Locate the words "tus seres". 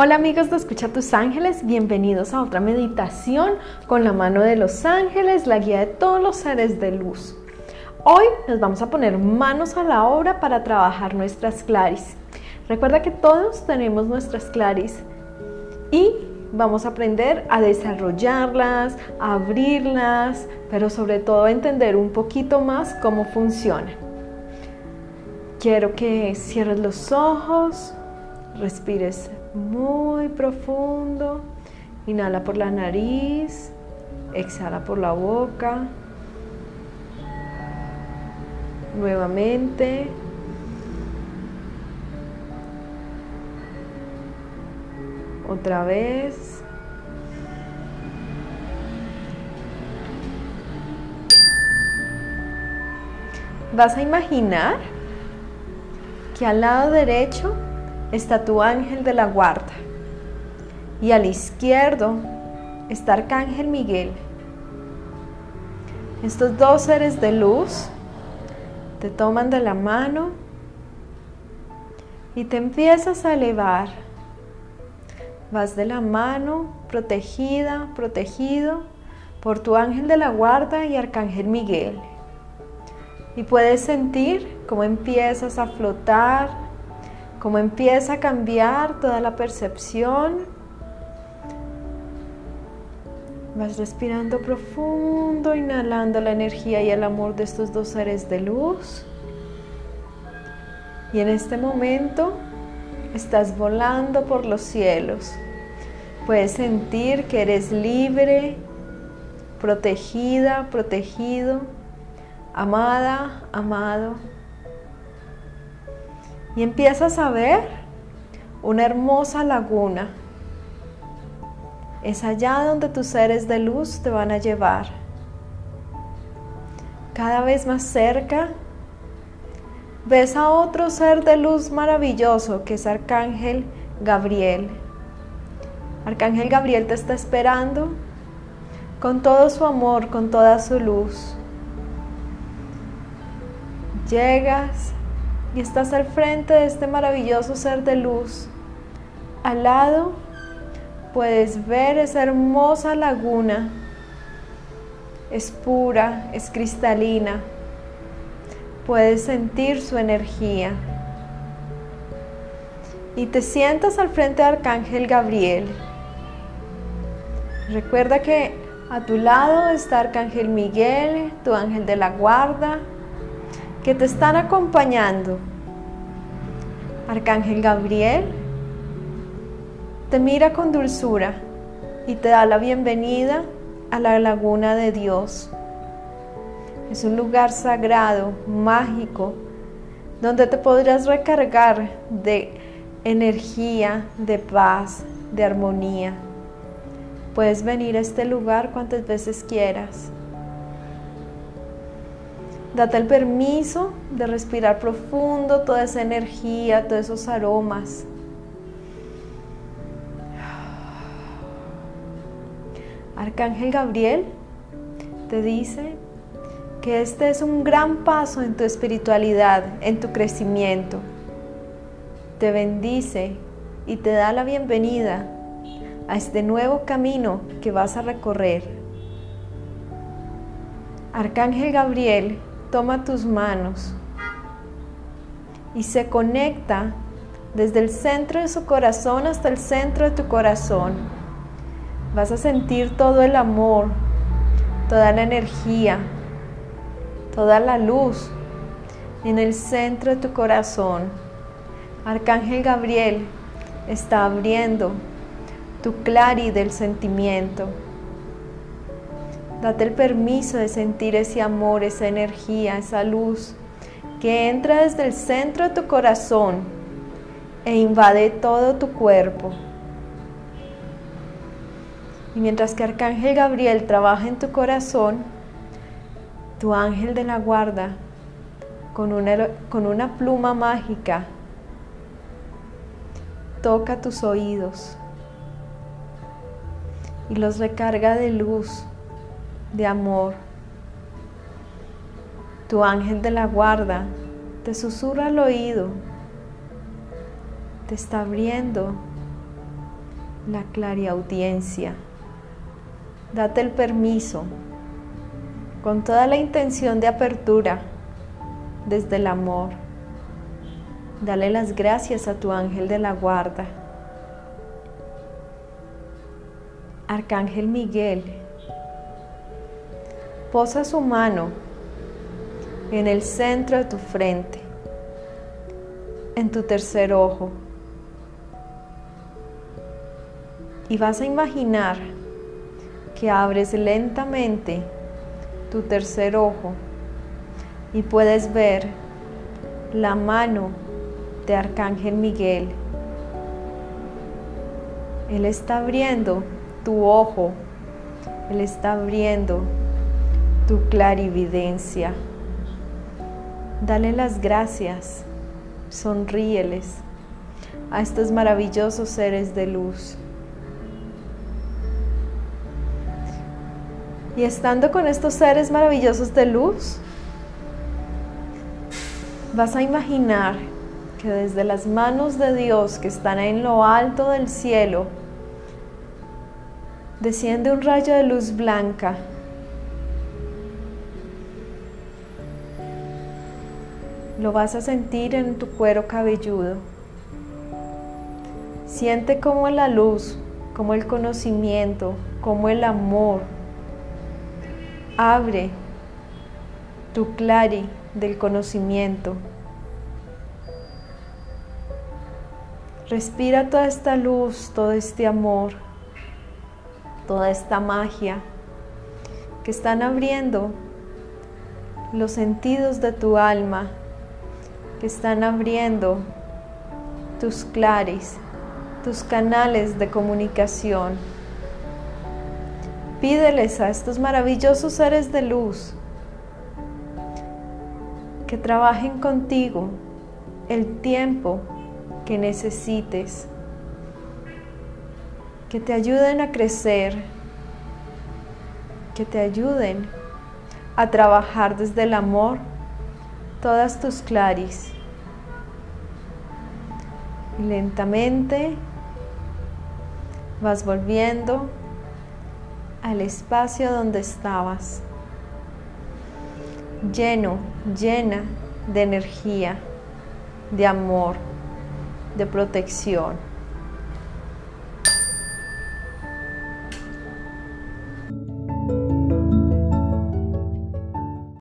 122.88-123.48